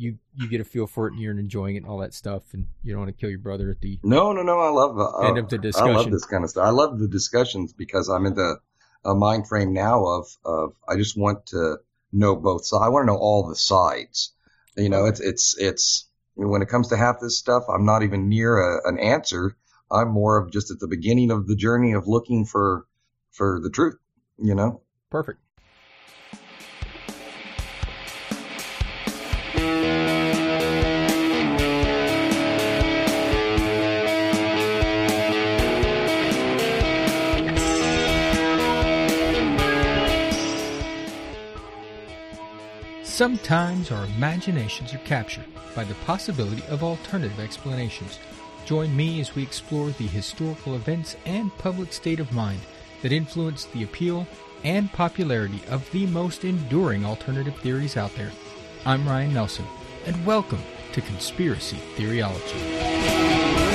[0.00, 2.42] you you get a feel for it and you're enjoying it and all that stuff,
[2.52, 4.58] and you don't want to kill your brother at the no, no, no.
[4.58, 5.94] I love uh, end of the discussion.
[5.94, 6.64] I love this kind of stuff.
[6.64, 8.56] I love the discussions because I'm in the
[9.04, 11.78] a mind frame now of of I just want to
[12.12, 12.82] know both sides.
[12.82, 14.32] I want to know all the sides.
[14.76, 18.28] You know, it's it's it's when it comes to half this stuff, I'm not even
[18.28, 19.56] near a, an answer.
[19.90, 22.86] I'm more of just at the beginning of the journey of looking for
[23.32, 23.96] for the truth.
[24.38, 24.80] You know,
[25.10, 25.40] perfect.
[43.20, 45.44] Sometimes our imaginations are captured
[45.76, 48.18] by the possibility of alternative explanations.
[48.64, 52.60] Join me as we explore the historical events and public state of mind
[53.02, 54.26] that influenced the appeal
[54.64, 58.32] and popularity of the most enduring alternative theories out there.
[58.86, 59.66] I'm Ryan Nelson,
[60.06, 60.62] and welcome
[60.92, 63.69] to Conspiracy Theoryology.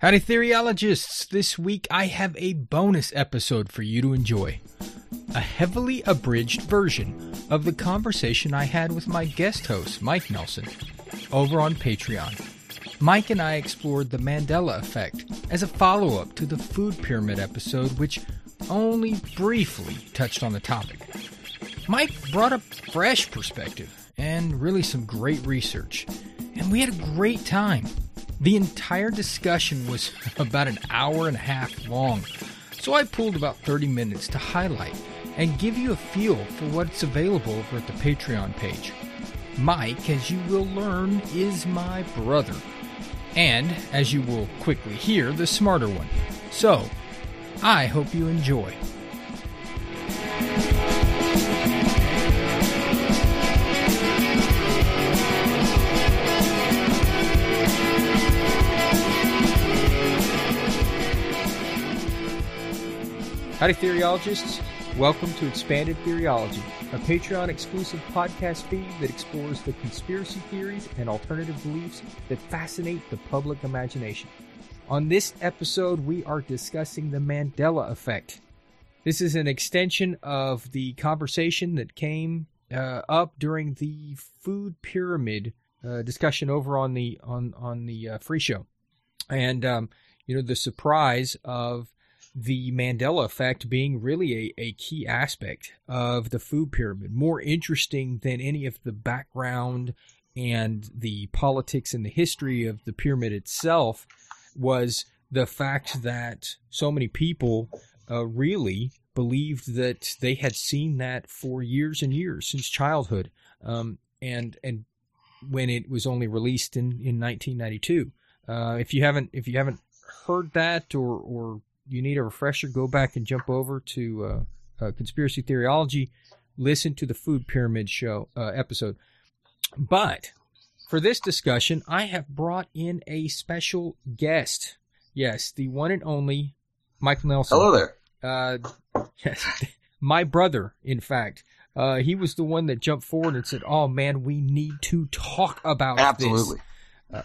[0.00, 1.26] Howdy, Theoryologists!
[1.26, 4.60] This week I have a bonus episode for you to enjoy.
[5.34, 10.66] A heavily abridged version of the conversation I had with my guest host, Mike Nelson,
[11.32, 13.00] over on Patreon.
[13.00, 17.38] Mike and I explored the Mandela effect as a follow up to the food pyramid
[17.38, 18.20] episode, which
[18.68, 21.00] only briefly touched on the topic.
[21.88, 26.06] Mike brought a fresh perspective and really some great research,
[26.54, 27.86] and we had a great time.
[28.40, 32.24] The entire discussion was about an hour and a half long,
[32.72, 34.94] so I pulled about 30 minutes to highlight
[35.36, 38.92] and give you a feel for what's available over at the Patreon page.
[39.58, 42.54] Mike, as you will learn, is my brother.
[43.34, 46.08] And, as you will quickly hear, the smarter one.
[46.50, 46.88] So,
[47.62, 48.74] I hope you enjoy.
[63.58, 64.60] Howdy, Theoryologists.
[64.98, 66.60] Welcome to Expanded Theoryology,
[66.92, 73.08] a Patreon exclusive podcast feed that explores the conspiracy theories and alternative beliefs that fascinate
[73.08, 74.28] the public imagination.
[74.90, 78.42] On this episode, we are discussing the Mandela effect.
[79.04, 85.54] This is an extension of the conversation that came uh, up during the food pyramid
[85.82, 88.66] uh, discussion over on the on on the uh, free show,
[89.30, 89.88] and um,
[90.26, 91.94] you know the surprise of
[92.38, 98.18] the Mandela effect being really a, a key aspect of the food pyramid, more interesting
[98.22, 99.94] than any of the background
[100.36, 104.06] and the politics and the history of the pyramid itself
[104.54, 107.70] was the fact that so many people
[108.10, 113.30] uh, really believed that they had seen that for years and years since childhood,
[113.64, 114.84] um, and and
[115.48, 118.12] when it was only released in in 1992.
[118.46, 119.80] Uh, if you haven't if you haven't
[120.26, 124.84] heard that or or you need a refresher, go back and jump over to uh,
[124.84, 126.10] uh, Conspiracy Theoryology,
[126.56, 128.96] listen to the Food Pyramid show uh, episode.
[129.76, 130.32] But
[130.88, 134.76] for this discussion, I have brought in a special guest.
[135.14, 136.54] Yes, the one and only
[137.00, 137.58] Michael Nelson.
[137.58, 137.94] Hello there.
[138.22, 138.58] Uh,
[139.24, 139.64] yes,
[140.00, 141.44] my brother, in fact.
[141.74, 145.06] Uh, he was the one that jumped forward and said, "Oh man, we need to
[145.06, 146.58] talk about Absolutely.
[147.10, 147.24] this."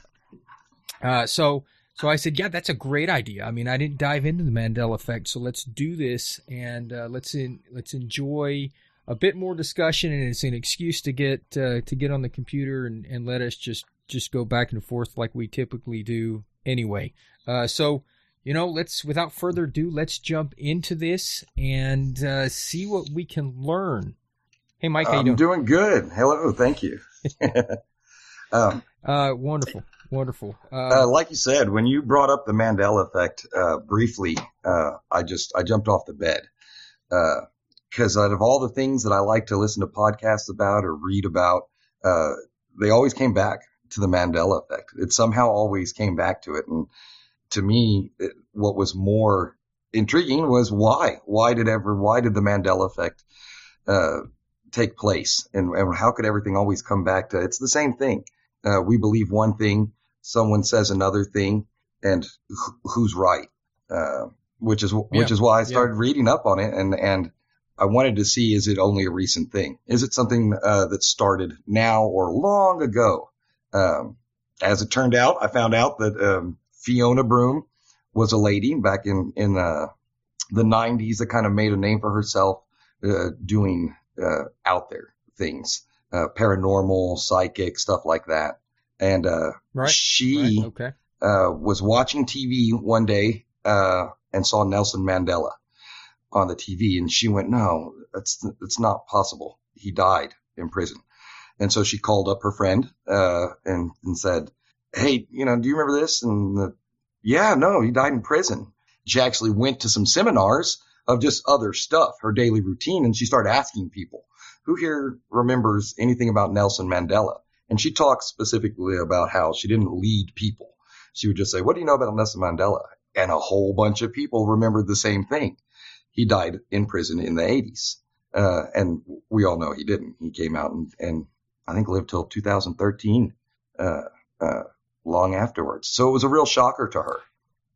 [1.02, 1.64] Uh, uh, so
[2.02, 3.46] so I said, yeah, that's a great idea.
[3.46, 7.08] I mean, I didn't dive into the Mandela effect, so let's do this and uh,
[7.08, 8.72] let's in, let's enjoy
[9.08, 12.30] a bit more discussion, and it's an excuse to get uh, to get on the
[12.30, 16.44] computer and, and let us just just go back and forth like we typically do
[16.66, 17.14] anyway.
[17.46, 18.04] Uh, so
[18.44, 23.26] you know, let's without further ado, let's jump into this and uh, see what we
[23.26, 24.16] can learn.
[24.80, 25.36] Hey, Mike, how you I'm doing?
[25.36, 26.10] doing good.
[26.16, 27.00] Hello, thank you.
[28.52, 29.84] um, uh, wonderful.
[30.12, 30.58] Wonderful.
[30.74, 34.36] Uh, uh, like you said, when you brought up the Mandela effect uh, briefly,
[34.66, 36.42] uh, I just I jumped off the bed
[37.90, 40.84] because uh, out of all the things that I like to listen to podcasts about
[40.84, 41.64] or read about,
[42.04, 42.34] uh,
[42.80, 43.62] they always came back
[43.92, 44.92] to the Mandela effect.
[44.98, 46.88] It somehow always came back to it, and
[47.52, 49.56] to me, it, what was more
[49.94, 51.20] intriguing was why?
[51.24, 51.96] Why did ever?
[51.96, 53.24] Why did the Mandela effect
[54.72, 57.40] take place, and, and how could everything always come back to?
[57.40, 58.26] It's the same thing.
[58.86, 61.68] we believe one thing someone says another thing,
[62.04, 63.50] and wh- who's right?
[63.90, 64.28] Uh,
[64.60, 65.34] which is which yeah.
[65.34, 66.00] is why I started yeah.
[66.00, 67.32] reading up on it, and and
[67.78, 69.80] I wanted to see is it only a recent thing?
[69.88, 73.32] Is it something uh, that started now or long ago?
[73.74, 74.18] Um,
[74.62, 77.66] as it turned out, I found out that um, Fiona Broome
[78.14, 79.88] was a lady back in in uh,
[80.52, 82.62] the 90s that kind of made a name for herself
[83.04, 88.60] uh, doing uh, out there things, uh, paranormal, psychic stuff like that.
[89.02, 89.90] And uh, Right.
[89.90, 90.92] she Right, okay.
[91.22, 95.52] uh, was watching TV one day uh, and saw Nelson Mandela
[96.32, 99.60] on the TV, and she went, "No, it's it's not possible.
[99.74, 100.98] He died in prison."
[101.60, 104.52] And so she called up her friend uh, and and said,
[104.94, 106.76] "Hey, you know, do you remember this?" And the,
[107.24, 108.72] yeah, no, he died in prison.
[109.06, 113.26] She actually went to some seminars of just other stuff, her daily routine, and she
[113.26, 114.26] started asking people,
[114.66, 117.40] "Who here remembers anything about Nelson Mandela?"
[117.72, 120.72] And she talked specifically about how she didn't lead people
[121.14, 122.82] she would just say, What do you know about Nelson Mandela?
[123.16, 125.58] And a whole bunch of people remembered the same thing.
[126.12, 127.96] He died in prison in the 80s.
[128.34, 130.16] Uh, and we all know he didn't.
[130.22, 131.26] He came out and, and
[131.68, 133.34] I think lived till 2013,
[133.78, 134.02] uh,
[134.40, 134.64] uh,
[135.04, 135.90] long afterwards.
[135.90, 137.20] So it was a real shocker to her.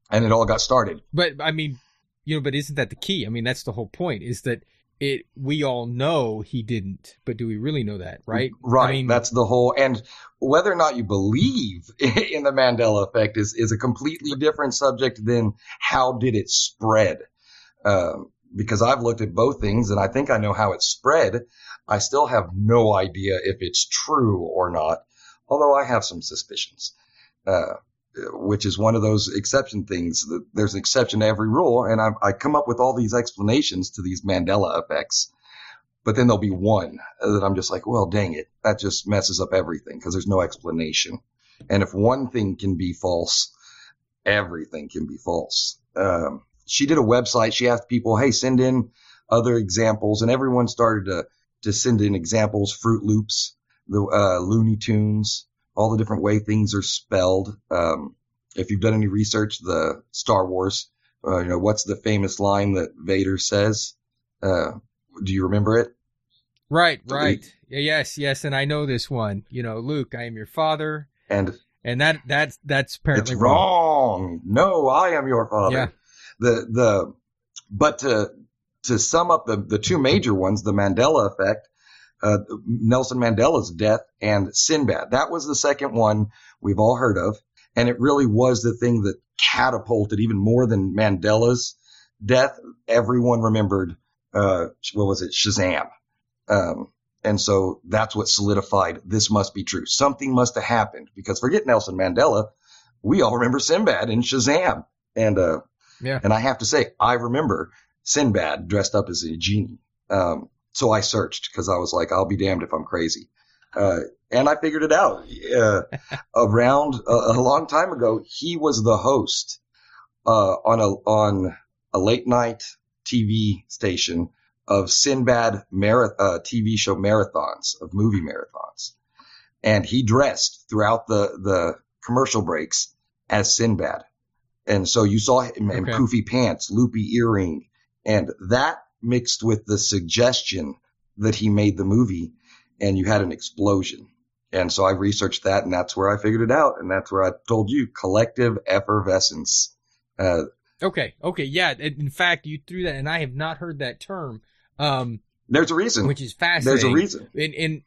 [0.09, 1.01] And it all got started.
[1.13, 1.79] But I mean,
[2.23, 3.25] you know, but isn't that the key?
[3.25, 4.23] I mean, that's the whole point.
[4.23, 4.63] Is that
[4.99, 5.25] it?
[5.35, 8.21] We all know he didn't, but do we really know that?
[8.25, 8.51] Right.
[8.61, 8.89] Right.
[8.89, 10.01] I mean, That's the whole, and
[10.39, 15.23] whether or not you believe in the Mandela effect is, is a completely different subject
[15.23, 17.19] than how did it spread.
[17.83, 21.41] Um, because I've looked at both things and I think I know how it spread.
[21.87, 24.99] I still have no idea if it's true or not,
[25.47, 26.95] although I have some suspicions.
[27.45, 27.75] Uh,
[28.33, 30.25] which is one of those exception things.
[30.53, 33.91] There's an exception to every rule, and I, I come up with all these explanations
[33.91, 35.31] to these Mandela effects
[36.05, 39.41] but then there'll be one that I'm just like, well, dang it, that just messes
[39.41, 41.19] up everything because there's no explanation.
[41.67, 43.51] And if one thing can be false,
[44.23, 45.79] everything can be false.
[45.95, 47.53] Um, she did a website.
[47.53, 48.91] She asked people, hey, send in
[49.29, 51.25] other examples, and everyone started to
[51.63, 53.55] to send in examples, Fruit Loops,
[53.87, 57.55] the uh, Looney Tunes, all the different way things are spelled.
[57.69, 58.15] Um,
[58.55, 60.89] if you've done any research, the Star Wars,
[61.27, 63.93] uh, you know, what's the famous line that Vader says?
[64.41, 64.71] Uh,
[65.23, 65.89] do you remember it?
[66.69, 67.53] right, right.
[67.67, 69.43] Yes, yes, and I know this one.
[69.49, 74.41] You know, Luke, I am your father, And and that that's that's it's apparently wrong.
[74.45, 75.75] No, I am your father.
[75.75, 75.87] Yeah.
[76.39, 77.13] The the
[77.71, 78.31] but to
[78.83, 81.67] to sum up the the two major ones, the Mandela effect,
[82.23, 85.11] uh, Nelson Mandela's death, and Sinbad.
[85.11, 86.27] That was the second one
[86.61, 87.37] we've all heard of,
[87.75, 89.15] and it really was the thing that
[89.53, 91.75] catapulted even more than Mandela's
[92.23, 92.57] death.
[92.87, 93.95] Everyone remembered.
[94.33, 95.31] Uh, what was it?
[95.31, 95.87] Shazam.
[96.47, 96.91] Um,
[97.23, 99.85] and so that's what solidified this must be true.
[99.85, 102.49] Something must have happened because forget Nelson Mandela,
[103.01, 104.85] we all remember Sinbad and Shazam.
[105.15, 105.61] And uh,
[106.01, 106.19] Yeah.
[106.23, 107.71] and I have to say, I remember
[108.03, 109.79] Sinbad dressed up as a genie.
[110.09, 113.29] Um, so I searched because I was like, I'll be damned if I'm crazy.
[113.73, 113.99] Uh,
[114.29, 115.25] and I figured it out.
[115.55, 115.83] Uh,
[116.35, 119.61] around a, a long time ago, he was the host
[120.25, 121.57] uh, on a on
[121.93, 122.63] a late night
[123.05, 124.29] TV station
[124.67, 128.95] of Sinbad marath- uh, TV show marathons of movie marathons,
[129.63, 131.75] and he dressed throughout the the
[132.05, 132.93] commercial breaks
[133.29, 134.03] as Sinbad,
[134.67, 135.93] and so you saw him in Okay.
[135.93, 137.69] poofy pants, loopy earring,
[138.05, 140.75] and that mixed with the suggestion
[141.17, 142.33] that he made the movie,
[142.81, 144.07] and you had an explosion.
[144.51, 147.23] And so I researched that, and that's where I figured it out, and that's where
[147.23, 149.75] I told you collective effervescence.
[150.19, 150.43] Uh,
[150.83, 151.73] Okay, okay, yeah.
[151.79, 154.41] In fact, you threw that, and I have not heard that term,
[154.77, 156.05] um, there's a reason.
[156.05, 156.81] which is fascinating.
[156.81, 157.29] There's a reason.
[157.33, 157.81] and and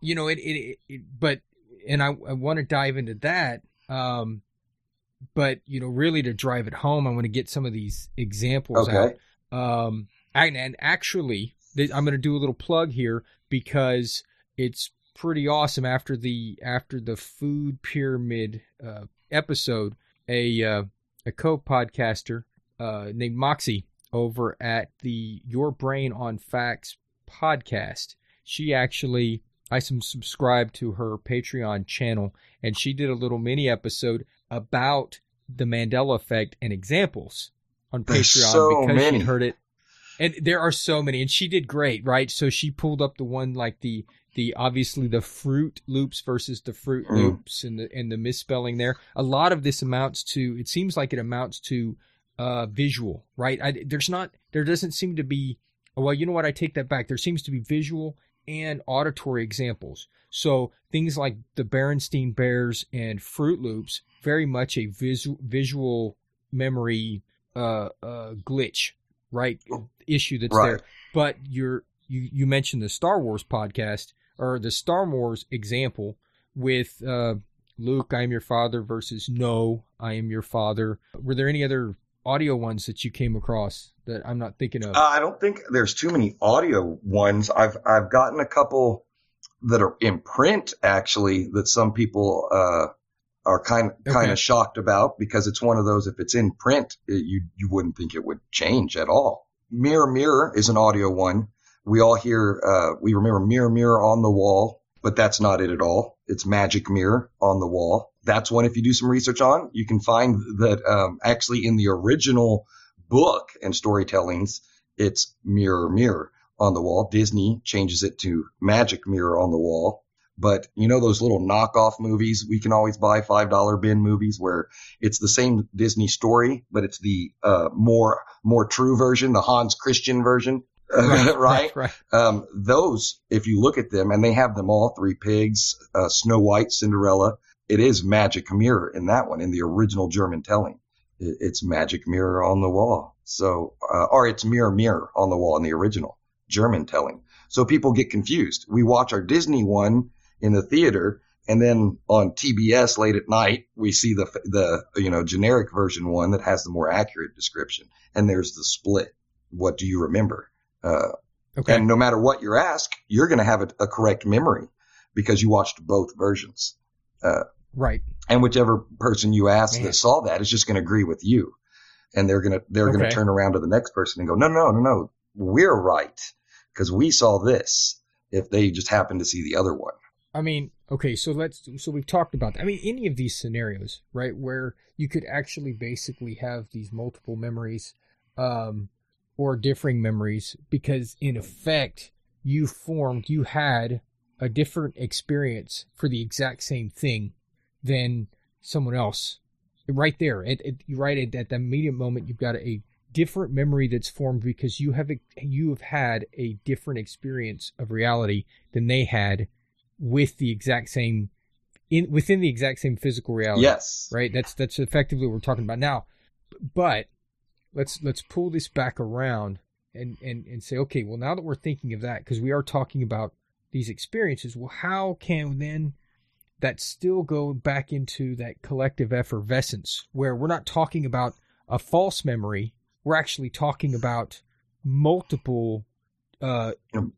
[0.00, 1.40] you know it it, it, it but
[1.88, 4.42] and I, I want to dive into that um
[5.34, 8.08] but you know really to drive it home I want to get some of these
[8.16, 9.14] examples Okay.
[9.52, 14.22] out um and, and actually th- I'm going to do a little plug here because
[14.56, 19.94] it's pretty awesome after the after the food pyramid uh episode
[20.28, 20.82] a uh,
[21.26, 22.44] a co-podcaster
[22.78, 26.96] uh named Moxie over at the Your Brain on Facts
[27.28, 33.38] podcast she actually I some subscribed to her Patreon channel and she did a little
[33.38, 37.50] mini episode about the Mandela effect and examples
[37.92, 39.18] on There's Patreon so because many.
[39.18, 39.56] she heard it.
[40.18, 42.30] And there are so many and she did great, right?
[42.30, 46.72] So she pulled up the one like the the obviously the fruit loops versus the
[46.72, 47.16] fruit Mm.
[47.16, 48.96] loops and the and the misspelling there.
[49.16, 51.96] A lot of this amounts to it seems like it amounts to
[52.38, 53.60] uh visual, right?
[53.62, 55.58] I, there's not there doesn't seem to be
[55.96, 56.46] well, you know what?
[56.46, 57.08] I take that back.
[57.08, 60.08] There seems to be visual and auditory examples.
[60.30, 66.16] So things like the Berenstein Bears and Fruit Loops, very much a visual visual
[66.52, 67.22] memory
[67.56, 68.92] uh, uh, glitch,
[69.30, 69.60] right?
[70.06, 70.68] Issue that's Right.
[70.70, 70.80] there.
[71.14, 76.16] But you're you you mentioned the Star Wars podcast or the Star Wars example
[76.54, 77.34] with uh,
[77.78, 80.98] Luke, I am your father versus No, I am your father.
[81.14, 84.96] Were there any other audio ones that you came across that I'm not thinking of?
[84.96, 87.50] Uh, I don't think there's too many audio ones.
[87.50, 89.04] I've I've gotten a couple
[89.62, 92.86] that are in print actually that some people uh,
[93.48, 96.98] are kind kind of shocked about because it's one of those if it's in print
[97.06, 99.46] it, you you wouldn't think it would change at all.
[99.70, 101.48] Mirror Mirror is an audio one.
[101.86, 105.70] We all hear uh, we remember Mirror Mirror on the wall, but that's not it
[105.70, 106.18] at all.
[106.26, 108.12] It's Magic Mirror on the wall.
[108.22, 111.76] That's one if you do some research on, you can find that um, actually in
[111.76, 112.66] the original
[113.08, 114.60] book and storytellings,
[114.98, 117.08] it's Mirror Mirror on the wall.
[117.10, 120.04] Disney changes it to Magic Mirror on the wall.
[120.38, 124.38] But you know those little knockoff movies we can always buy five dollar bin movies
[124.38, 124.68] where
[125.00, 129.74] it's the same Disney story, but it's the uh, more more true version, the Hans
[129.74, 130.62] Christian version,
[130.96, 131.36] right?
[131.36, 131.92] right, right.
[132.12, 136.08] Um, those, if you look at them, and they have them all three pigs, uh,
[136.08, 137.36] Snow White, Cinderella.
[137.68, 140.78] It is Magic Mirror in that one, in the original German telling.
[141.18, 143.16] It, it's Magic Mirror on the wall.
[143.24, 146.16] So, uh, or it's Mirror Mirror on the wall in the original
[146.48, 147.22] German telling.
[147.48, 148.64] So people get confused.
[148.68, 153.66] We watch our Disney one in the theater, and then on TBS late at night,
[153.74, 157.88] we see the the you know generic version one that has the more accurate description.
[158.14, 159.14] And there's the split.
[159.50, 160.50] What do you remember?
[160.82, 161.12] Uh,
[161.56, 161.74] Okay.
[161.74, 164.68] and no matter what you're asked, you're going to have a, a correct memory
[165.12, 166.76] because you watched both versions.
[167.74, 168.00] right.
[168.28, 169.84] And whichever person you ask Man.
[169.86, 171.54] that saw that is just going to agree with you.
[172.14, 174.34] And they're going to they're going to turn around to the next person and go,
[174.34, 176.18] no, no, no, no, we're right
[176.72, 178.00] because we saw this.
[178.30, 179.94] If they just happen to see the other one,
[180.38, 182.60] I mean, okay, so let's so we've talked about that.
[182.60, 187.34] I mean, any of these scenarios, right, where you could actually basically have these multiple
[187.34, 187.94] memories
[188.36, 188.88] um
[189.36, 192.12] or differing memories because in effect
[192.44, 194.00] you formed you had
[194.40, 197.32] a different experience for the exact same thing
[197.82, 198.28] than
[198.60, 199.40] someone else.
[199.88, 202.80] Right there, it, you right at, at the immediate moment, you've got a
[203.12, 208.44] different memory that's formed because you have you have had a different experience of reality
[208.72, 209.48] than they had
[209.98, 211.30] with the exact same
[211.90, 213.62] in within the exact same physical reality.
[213.62, 214.32] yes, Right?
[214.32, 216.06] That's that's effectively what we're talking about now.
[216.74, 217.06] But
[217.72, 219.58] let's let's pull this back around
[219.94, 222.62] and and and say okay, well now that we're thinking of that because we are
[222.62, 223.32] talking about
[223.70, 225.94] these experiences, well how can then
[226.60, 231.34] that still go back into that collective effervescence where we're not talking about
[231.68, 232.74] a false memory,
[233.04, 234.42] we're actually talking about
[234.84, 235.84] multiple
[236.40, 236.72] uh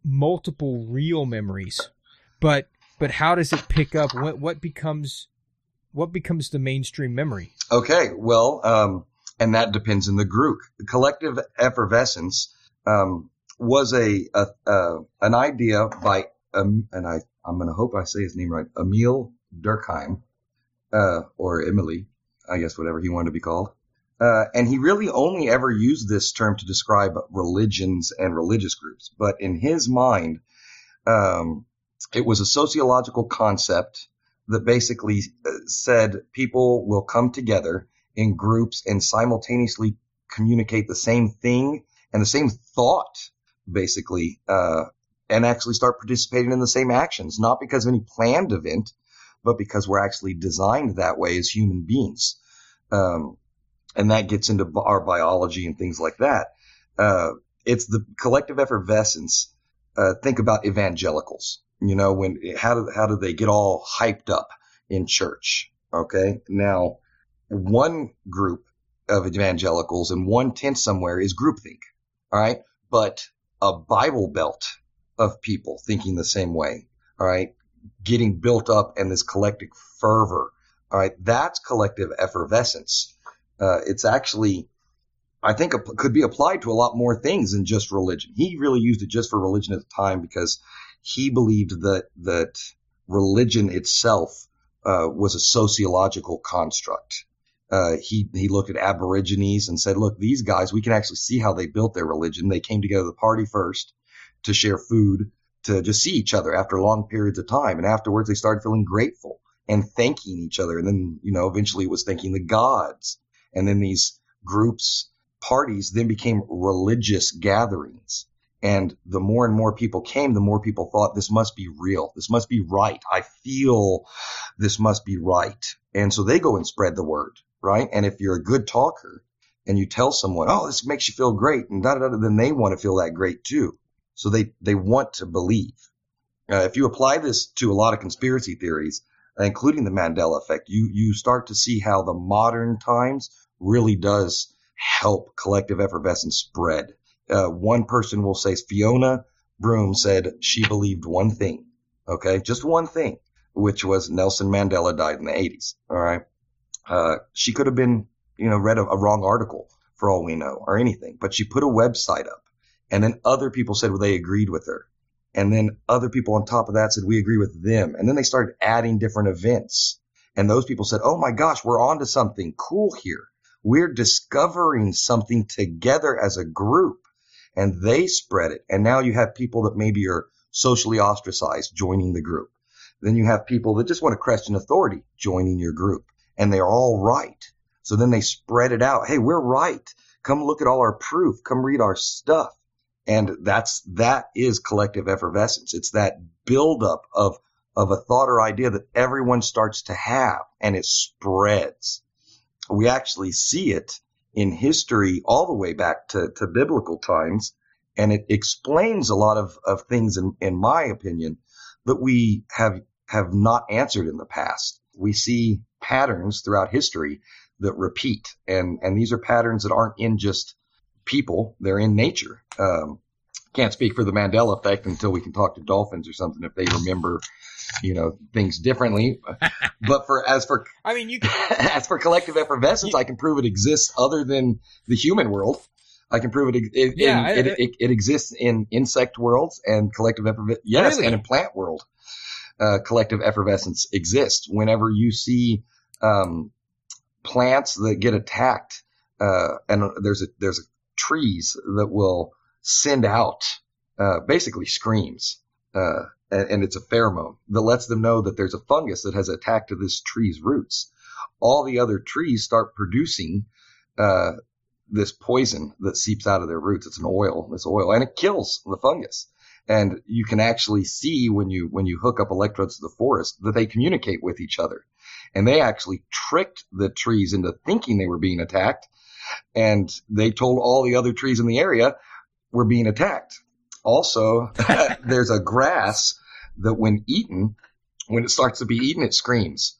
[0.04, 1.90] multiple real memories.
[2.40, 2.68] But
[2.98, 5.28] but how does it pick up what what becomes
[5.92, 7.52] what becomes the mainstream memory?
[7.70, 9.04] Okay, well, um,
[9.38, 10.60] and that depends on the group.
[10.78, 12.54] The collective effervescence
[12.86, 18.04] um, was a, a, a an idea by um, and I I'm gonna hope I
[18.04, 20.22] say his name right, Émile Durkheim,
[20.92, 22.06] uh, or Emily,
[22.48, 23.70] I guess whatever he wanted to be called.
[24.20, 29.10] Uh, and he really only ever used this term to describe religions and religious groups.
[29.18, 30.40] But in his mind,
[31.06, 31.64] um,
[32.14, 34.08] it was a sociological concept
[34.48, 39.96] that basically uh, said people will come together in groups and simultaneously
[40.30, 43.30] communicate the same thing and the same thought,
[43.70, 44.84] basically, uh,
[45.28, 48.92] and actually start participating in the same actions, not because of any planned event,
[49.44, 52.36] but because we're actually designed that way as human beings.
[52.90, 53.36] Um,
[53.94, 56.48] and that gets into our biology and things like that.
[56.98, 57.32] Uh,
[57.64, 59.54] it's the collective effervescence.
[59.96, 61.60] Uh, think about evangelicals.
[61.80, 64.48] You know, when how do how do they get all hyped up
[64.88, 65.72] in church?
[65.92, 66.98] Okay, now
[67.48, 68.64] one group
[69.08, 71.80] of evangelicals in one tent somewhere is groupthink.
[72.32, 72.58] All right,
[72.90, 73.26] but
[73.60, 74.68] a Bible belt
[75.18, 76.86] of people thinking the same way.
[77.18, 77.54] All right,
[78.02, 79.70] getting built up in this collective
[80.00, 80.52] fervor.
[80.90, 83.16] All right, that's collective effervescence.
[83.60, 84.68] Uh, it's actually,
[85.42, 88.32] I think, could be applied to a lot more things than just religion.
[88.34, 90.60] He really used it just for religion at the time because
[91.02, 92.58] he believed that that
[93.08, 94.46] religion itself
[94.84, 97.24] uh, was a sociological construct.
[97.70, 101.38] Uh, he he looked at Aborigines and said, "Look, these guys, we can actually see
[101.38, 102.48] how they built their religion.
[102.48, 103.92] They came together to party first,
[104.44, 105.30] to share food,
[105.64, 108.84] to just see each other after long periods of time, and afterwards they started feeling
[108.84, 110.78] grateful and thanking each other.
[110.78, 113.18] And then you know, eventually it was thanking the gods.
[113.54, 118.26] And then these groups, parties, then became religious gatherings."
[118.62, 122.12] And the more and more people came, the more people thought this must be real.
[122.14, 123.00] This must be right.
[123.10, 124.04] I feel
[124.58, 125.64] this must be right.
[125.94, 127.88] And so they go and spread the word, right?
[127.92, 129.24] And if you're a good talker
[129.66, 132.36] and you tell someone, oh, this makes you feel great, and da da da, then
[132.36, 133.78] they want to feel that great too.
[134.14, 135.74] So they, they want to believe.
[136.50, 139.02] Uh, if you apply this to a lot of conspiracy theories,
[139.38, 144.52] including the Mandela effect, you you start to see how the modern times really does
[144.74, 146.94] help collective effervescence spread.
[147.30, 149.24] Uh, one person will say Fiona
[149.60, 151.66] Broome said she believed one thing,
[152.08, 153.18] okay, just one thing,
[153.54, 155.74] which was Nelson Mandela died in the 80s.
[155.90, 156.22] All right,
[156.88, 158.06] uh, she could have been,
[158.38, 161.44] you know, read a, a wrong article for all we know, or anything, but she
[161.44, 162.42] put a website up,
[162.90, 164.86] and then other people said well, they agreed with her.
[165.34, 167.94] And then other people on top of that said, we agree with them.
[167.96, 170.00] And then they started adding different events.
[170.36, 173.28] And those people said, oh my gosh, we're on to something cool here.
[173.62, 176.99] We're discovering something together as a group.
[177.56, 178.64] And they spread it.
[178.68, 182.50] And now you have people that maybe are socially ostracized joining the group.
[183.00, 186.04] Then you have people that just want to question authority joining your group.
[186.36, 187.44] And they're all right.
[187.82, 189.08] So then they spread it out.
[189.08, 189.88] Hey, we're right.
[190.22, 191.42] Come look at all our proof.
[191.44, 192.54] Come read our stuff.
[193.06, 195.74] And that's, that is collective effervescence.
[195.74, 197.36] It's that buildup of,
[197.76, 202.02] of a thought or idea that everyone starts to have and it spreads.
[202.68, 203.98] We actually see it
[204.34, 207.54] in history all the way back to, to biblical times.
[207.96, 211.38] And it explains a lot of, of things, in, in my opinion,
[211.86, 214.80] that we have, have not answered in the past.
[214.96, 217.20] We see patterns throughout history
[217.58, 218.28] that repeat.
[218.46, 220.54] And, and these are patterns that aren't in just
[221.04, 222.42] people, they're in nature.
[222.58, 223.00] Um,
[223.52, 226.54] can't speak for the Mandela effect until we can talk to dolphins or something if
[226.54, 227.20] they remember,
[227.82, 229.20] you know, things differently.
[229.80, 233.38] but for as for I mean, you as for collective effervescence, you, I can prove
[233.38, 235.60] it exists other than the human world.
[236.10, 236.70] I can prove it.
[236.72, 240.64] it, yeah, in, I, it, it, it, exists in insect worlds and collective effervescence.
[240.64, 241.06] Yes, really?
[241.06, 241.84] and in plant world,
[242.58, 244.48] uh, collective effervescence exists.
[244.50, 245.62] Whenever you see
[246.02, 246.50] um,
[247.22, 248.82] plants that get attacked,
[249.20, 250.62] uh, and there's a there's a
[250.96, 253.44] trees that will send out
[253.98, 255.39] uh, basically screams,
[255.74, 259.14] uh, and, and, it's a pheromone that lets them know that there's a fungus that
[259.14, 260.90] has attacked this tree's roots.
[261.38, 263.46] All the other trees start producing
[263.98, 264.32] uh,
[264.90, 266.86] this poison that seeps out of their roots.
[266.86, 269.28] It's an oil, this oil, and it kills the fungus.
[269.68, 273.40] And you can actually see when you when you hook up electrodes to the forest
[273.42, 274.84] that they communicate with each other,
[275.34, 278.88] and they actually tricked the trees into thinking they were being attacked,
[279.54, 281.94] and they told all the other trees in the area
[282.50, 283.40] were being attacked.
[283.82, 284.52] Also,
[285.04, 286.18] there's a grass
[286.58, 287.56] that when eaten,
[288.08, 289.76] when it starts to be eaten, it screams.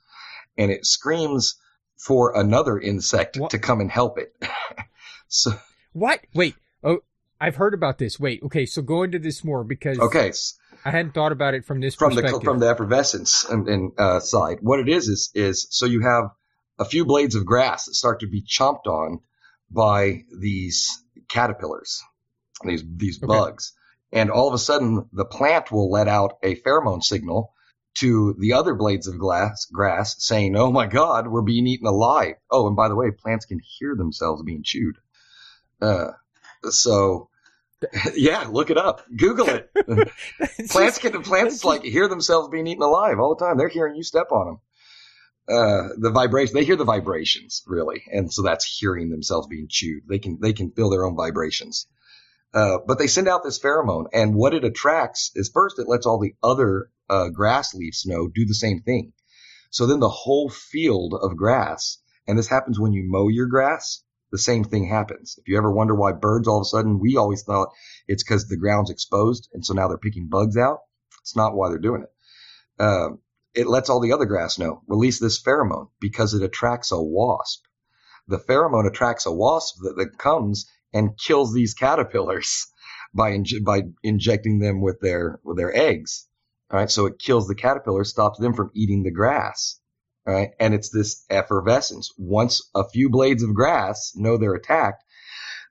[0.57, 1.57] And it screams
[1.97, 3.51] for another insect what?
[3.51, 4.35] to come and help it.
[5.29, 5.53] so
[5.93, 6.21] What?
[6.35, 6.55] Wait.
[6.83, 7.01] Oh,
[7.41, 8.19] I've heard about this.
[8.19, 8.43] Wait.
[8.43, 10.33] Okay, so go into this more because Okay.
[10.85, 14.21] I hadn't thought about it from this from the from the effervescence and, and uh,
[14.21, 14.59] side.
[14.63, 16.31] What it is is is so you have
[16.79, 19.21] a few blades of grass that start to be chomped on
[19.71, 22.03] by these caterpillars
[22.65, 23.27] these these okay.
[23.27, 23.73] bugs.
[24.13, 27.55] And all of a sudden, the plant will let out a pheromone signal
[27.95, 32.37] to the other blades of glass, grass saying, Oh my God, we're being eaten alive.
[32.51, 34.97] Oh, and by the way, plants can hear themselves being chewed.
[35.81, 36.13] Uh,
[36.69, 37.31] so
[38.15, 39.03] yeah, look it up.
[39.17, 39.71] Google it.
[40.71, 43.57] plants can, plants like hear themselves being eaten alive all the time.
[43.57, 44.61] They're hearing you step on them.
[45.49, 48.05] Uh, the vibration, they hear the vibrations really.
[48.13, 50.05] And so that's hearing themselves being chewed.
[50.09, 51.87] They can, they can feel their own vibrations.
[52.53, 56.07] Uh, but they send out this pheromone, and what it attracts is first it lets
[56.07, 59.13] all the other uh, grass leaves know do the same thing.
[59.71, 64.03] So then the whole field of grass, and this happens when you mow your grass,
[64.33, 65.37] the same thing happens.
[65.39, 67.71] If you ever wonder why birds all of a sudden, we always thought
[68.09, 70.81] it's because the ground's exposed, and so now they're picking bugs out.
[71.21, 72.83] It's not why they're doing it.
[72.83, 73.11] Uh,
[73.55, 77.65] it lets all the other grass know, release this pheromone because it attracts a wasp.
[78.29, 82.67] The pheromone attracts a wasp that, that comes and kills these caterpillars
[83.15, 86.27] by by injecting them with their with their eggs.
[86.71, 89.81] All right, so it kills the caterpillar, stops them from eating the grass.
[90.27, 92.13] All right, and it's this effervescence.
[92.17, 95.03] Once a few blades of grass know they're attacked,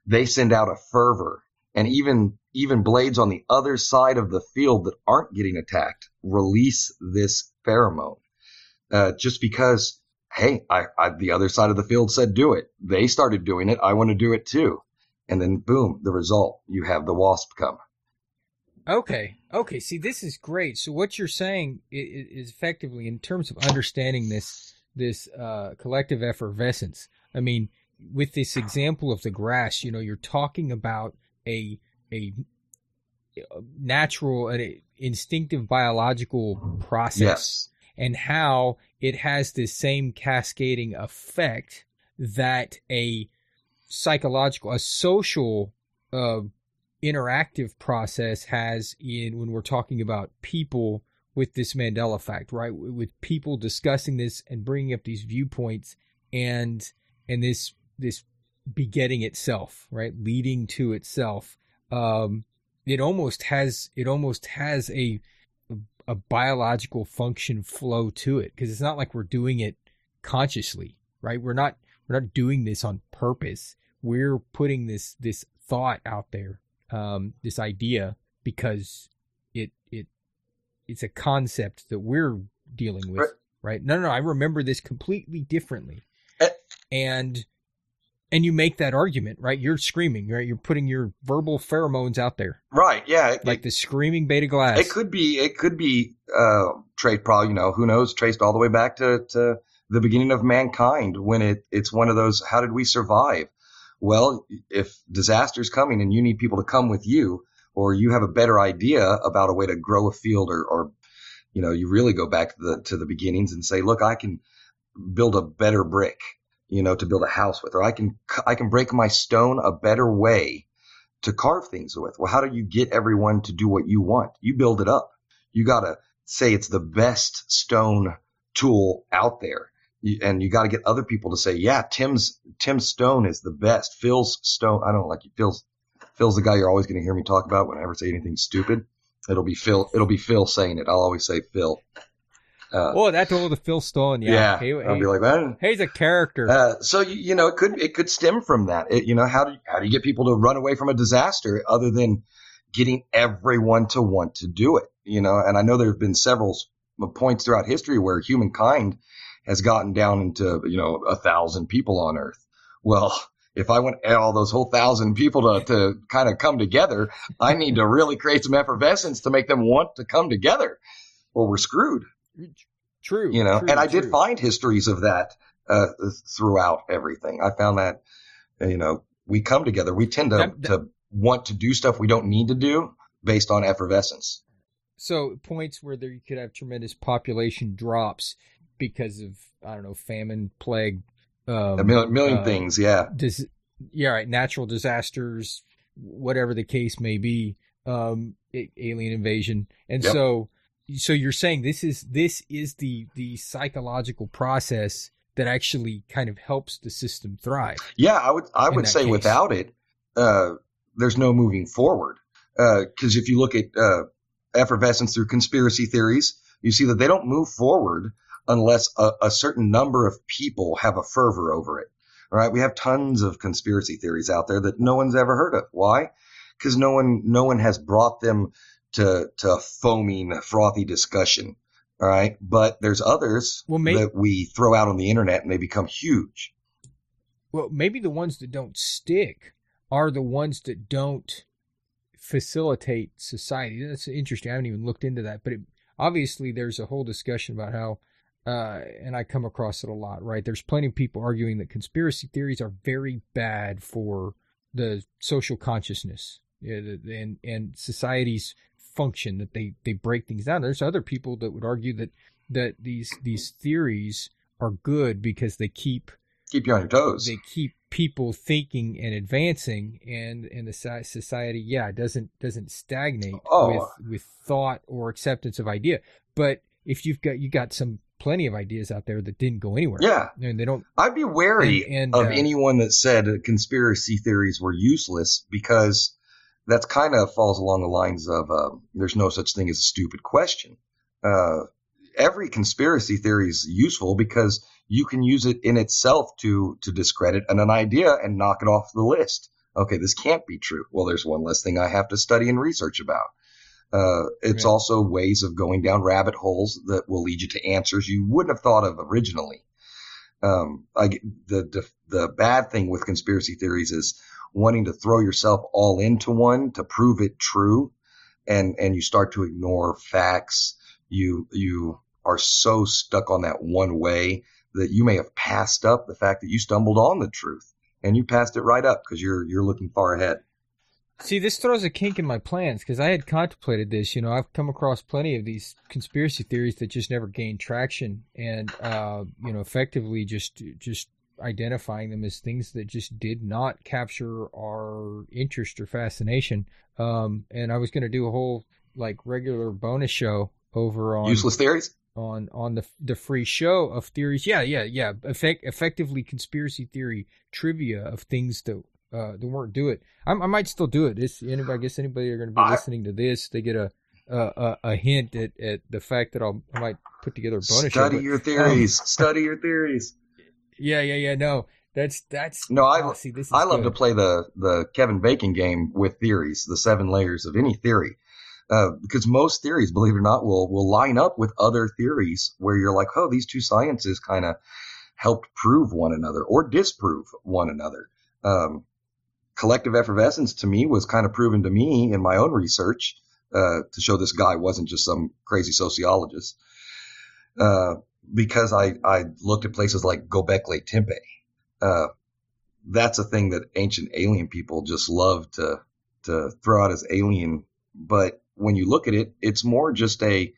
[0.06, 1.42] they send out a fervor,
[1.74, 6.08] and even even blades on the other side of the field that aren't getting attacked
[6.22, 8.18] release this pheromone.
[8.92, 10.00] Uh, just because,
[10.34, 12.66] hey, I, I, the other side of the field said do it.
[12.80, 13.78] They started doing it.
[13.80, 14.82] I want to do it too
[15.30, 17.78] and then boom, the result, you have the wasp come.
[18.88, 19.36] Okay.
[19.54, 19.78] Okay.
[19.78, 20.76] See, this is great.
[20.76, 27.08] So what you're saying is effectively in terms of understanding this, this, uh, collective effervescence.
[27.32, 27.68] I mean,
[28.12, 31.14] with this example of the grass, you know, you're talking about
[31.46, 31.78] a,
[32.12, 32.32] a
[33.78, 37.68] natural, an instinctive biological process yes.
[37.96, 41.84] and how it has this same cascading effect
[42.18, 43.28] that a
[43.90, 45.74] psychological, a social,
[46.12, 46.40] uh,
[47.02, 51.02] interactive process has in when we're talking about people
[51.34, 52.74] with this Mandela effect, right?
[52.74, 55.96] With people discussing this and bringing up these viewpoints
[56.32, 56.84] and
[57.28, 58.24] and this this
[58.72, 60.12] begetting itself, right?
[60.18, 61.56] Leading to itself.
[61.90, 62.44] Um,
[62.86, 65.20] it almost has it almost has a
[66.08, 69.76] a biological function flow to it because it's not like we're doing it
[70.22, 71.40] consciously, right?
[71.40, 71.76] We're not
[72.10, 73.76] we're not doing this on purpose.
[74.02, 79.08] We're putting this this thought out there, um, this idea because
[79.54, 80.08] it it
[80.88, 82.40] it's a concept that we're
[82.74, 83.30] dealing with,
[83.62, 83.82] right?
[83.82, 86.02] No, no, no, I remember this completely differently,
[86.40, 86.48] uh,
[86.90, 87.44] and
[88.32, 89.58] and you make that argument, right?
[89.58, 90.46] You're screaming, right?
[90.46, 93.04] You're putting your verbal pheromones out there, right?
[93.06, 94.80] Yeah, it, like the screaming beta glass.
[94.80, 98.52] It could be, it could be uh, traced, probably, you know, who knows, traced all
[98.52, 102.42] the way back to to the beginning of mankind when it it's one of those.
[102.48, 103.48] How did we survive?
[104.00, 108.22] Well, if disaster's coming and you need people to come with you, or you have
[108.22, 110.92] a better idea about a way to grow a field, or, or
[111.52, 114.14] you know, you really go back to the to the beginnings and say, look, I
[114.14, 114.40] can
[115.14, 116.20] build a better brick
[116.70, 119.58] you know, to build a house with, or I can, I can break my stone
[119.62, 120.66] a better way
[121.22, 122.16] to carve things with.
[122.18, 124.30] Well, how do you get everyone to do what you want?
[124.40, 125.10] You build it up.
[125.52, 128.16] You got to say it's the best stone
[128.54, 129.72] tool out there.
[130.22, 133.50] And you got to get other people to say, yeah, Tim's, Tim's stone is the
[133.50, 134.00] best.
[134.00, 134.80] Phil's stone.
[134.86, 135.30] I don't like you.
[135.36, 135.64] Phil's,
[136.14, 138.08] Phil's the guy you're always going to hear me talk about when I ever say
[138.08, 138.86] anything stupid.
[139.28, 139.90] It'll be Phil.
[139.92, 140.86] It'll be Phil saying it.
[140.88, 141.80] I'll always say Phil.
[142.72, 144.22] Uh, oh, that's all the Phil Stone.
[144.22, 144.60] Yeah, yeah.
[144.60, 145.56] He, I'll he, be like that.
[145.60, 146.48] He's a character.
[146.48, 148.92] Uh, so you, you, know, it could it could stem from that.
[148.92, 150.94] It, you know, how do how do you get people to run away from a
[150.94, 152.22] disaster other than
[152.72, 154.84] getting everyone to want to do it?
[155.04, 156.56] You know, and I know there have been several
[157.14, 158.98] points throughout history where humankind
[159.50, 162.46] has gotten down into you know a thousand people on Earth.
[162.82, 163.20] Well,
[163.54, 167.54] if I want all those whole thousand people to, to kind of come together, I
[167.54, 170.78] need to really create some effervescence to make them want to come together,
[171.34, 172.04] or we're screwed.
[173.02, 173.32] True.
[173.32, 174.02] You know, true, and I true.
[174.02, 175.34] did find histories of that
[175.68, 175.88] uh,
[176.36, 177.40] throughout everything.
[177.42, 178.02] I found that,
[178.60, 179.92] you know, we come together.
[179.92, 182.94] We tend to, that, that, to want to do stuff we don't need to do
[183.24, 184.42] based on effervescence.
[184.96, 188.36] So points where there you could have tremendous population drops
[188.80, 191.02] because of I don't know famine, plague,
[191.46, 192.76] um, a million, million uh, things.
[192.76, 193.06] Yeah.
[193.14, 193.46] Dis-
[193.92, 194.08] yeah.
[194.10, 194.28] Right.
[194.28, 195.62] Natural disasters,
[195.94, 197.56] whatever the case may be.
[197.86, 200.12] Um, alien invasion, and yep.
[200.12, 200.50] so
[200.96, 206.36] so you're saying this is this is the the psychological process that actually kind of
[206.38, 207.78] helps the system thrive.
[207.96, 209.10] Yeah, I would I would say case.
[209.10, 209.74] without it,
[210.16, 210.52] uh,
[210.96, 212.18] there's no moving forward.
[212.56, 214.04] Because uh, if you look at uh,
[214.54, 218.12] effervescence through conspiracy theories, you see that they don't move forward
[218.50, 221.88] unless a, a certain number of people have a fervor over it.
[222.32, 225.54] All right, we have tons of conspiracy theories out there that no one's ever heard
[225.54, 225.64] of.
[225.72, 226.10] Why?
[226.58, 228.52] Because no one no one has brought them
[228.92, 231.56] to to foaming, frothy discussion.
[232.00, 235.50] All right, but there's others well, maybe, that we throw out on the internet and
[235.50, 236.54] they become huge.
[237.52, 239.54] Well, maybe the ones that don't stick
[239.90, 241.44] are the ones that don't
[242.18, 243.84] facilitate society.
[243.84, 244.50] That's interesting.
[244.50, 245.60] I haven't even looked into that, but it,
[245.98, 247.98] obviously there's a whole discussion about how,
[248.46, 250.22] uh, and I come across it a lot.
[250.22, 250.44] Right?
[250.44, 254.34] There's plenty of people arguing that conspiracy theories are very bad for
[254.72, 260.62] the social consciousness and and society's function that they they break things down.
[260.62, 262.10] There's other people that would argue that
[262.50, 266.10] that these these theories are good because they keep
[266.50, 267.26] keep you on your toes.
[267.26, 273.68] They keep people thinking and advancing, and and the society, yeah, doesn't doesn't stagnate oh.
[273.98, 276.00] with with thought or acceptance of idea.
[276.34, 279.76] But if you've got you got some plenty of ideas out there that didn't go
[279.76, 279.98] anywhere.
[280.00, 280.84] Yeah, and they don't.
[280.96, 286.16] I'd be wary and, and, of uh, anyone that said conspiracy theories were useless because
[286.68, 289.82] that's kind of falls along the lines of uh, there's no such thing as a
[289.82, 290.76] stupid question.
[291.24, 291.64] Uh,
[292.16, 297.44] every conspiracy theory is useful because you can use it in itself to to discredit
[297.48, 299.50] an, an idea and knock it off the list.
[299.76, 300.84] Okay, this can't be true.
[300.92, 303.26] Well, there's one less thing I have to study and research about.
[303.92, 304.70] Uh, it's right.
[304.70, 308.56] also ways of going down rabbit holes that will lead you to answers you wouldn't
[308.56, 309.64] have thought of originally.
[310.42, 314.20] Um, I, the, the the bad thing with conspiracy theories is
[314.54, 317.92] wanting to throw yourself all into one to prove it true
[318.46, 320.76] and and you start to ignore facts
[321.08, 326.06] you you are so stuck on that one way that you may have passed up
[326.06, 327.72] the fact that you stumbled on the truth
[328.02, 330.38] and you passed it right up because you're you're looking far ahead
[331.20, 334.16] See, this throws a kink in my plans because I had contemplated this.
[334.16, 338.24] You know, I've come across plenty of these conspiracy theories that just never gained traction,
[338.34, 341.08] and uh, you know, effectively just just
[341.40, 346.66] identifying them as things that just did not capture our interest or fascination.
[346.98, 348.64] Um, and I was going to do a whole
[348.96, 354.06] like regular bonus show over on useless theories on on the the free show of
[354.06, 354.46] theories.
[354.46, 355.12] Yeah, yeah, yeah.
[355.22, 360.02] Effect, effectively conspiracy theory trivia of things that uh that weren't do it.
[360.26, 361.16] I, I might still do it.
[361.16, 363.76] This anybody, I guess anybody are going to be I- listening to this, they get
[363.76, 363.90] a
[364.28, 367.60] a, a, a hint at, at the fact that I'll I might put together a
[367.60, 367.88] bonus show.
[367.88, 370.14] study but- your theories study your theories
[370.78, 371.34] yeah, yeah, yeah.
[371.34, 372.70] No, that's that's.
[372.70, 373.84] No, I- oh, see, this is I love good.
[373.84, 378.16] to play the the Kevin Bacon game with theories, the seven layers of any theory,
[378.70, 382.54] uh, because most theories, believe it or not, will will line up with other theories
[382.58, 384.54] where you're like, oh, these two sciences kind of
[385.16, 388.06] helped prove one another or disprove one another.
[388.42, 388.84] Um,
[389.60, 393.14] collective effervescence to me was kind of proven to me in my own research
[393.54, 396.56] uh, to show this guy wasn't just some crazy sociologist.
[397.60, 397.96] Uh,
[398.32, 401.20] because I, I looked at places like Gobekli Tepe.
[401.82, 402.06] Uh,
[402.88, 405.80] that's a thing that ancient alien people just love to
[406.22, 407.64] to throw out as alien.
[407.94, 410.54] But when you look at it, it's more just a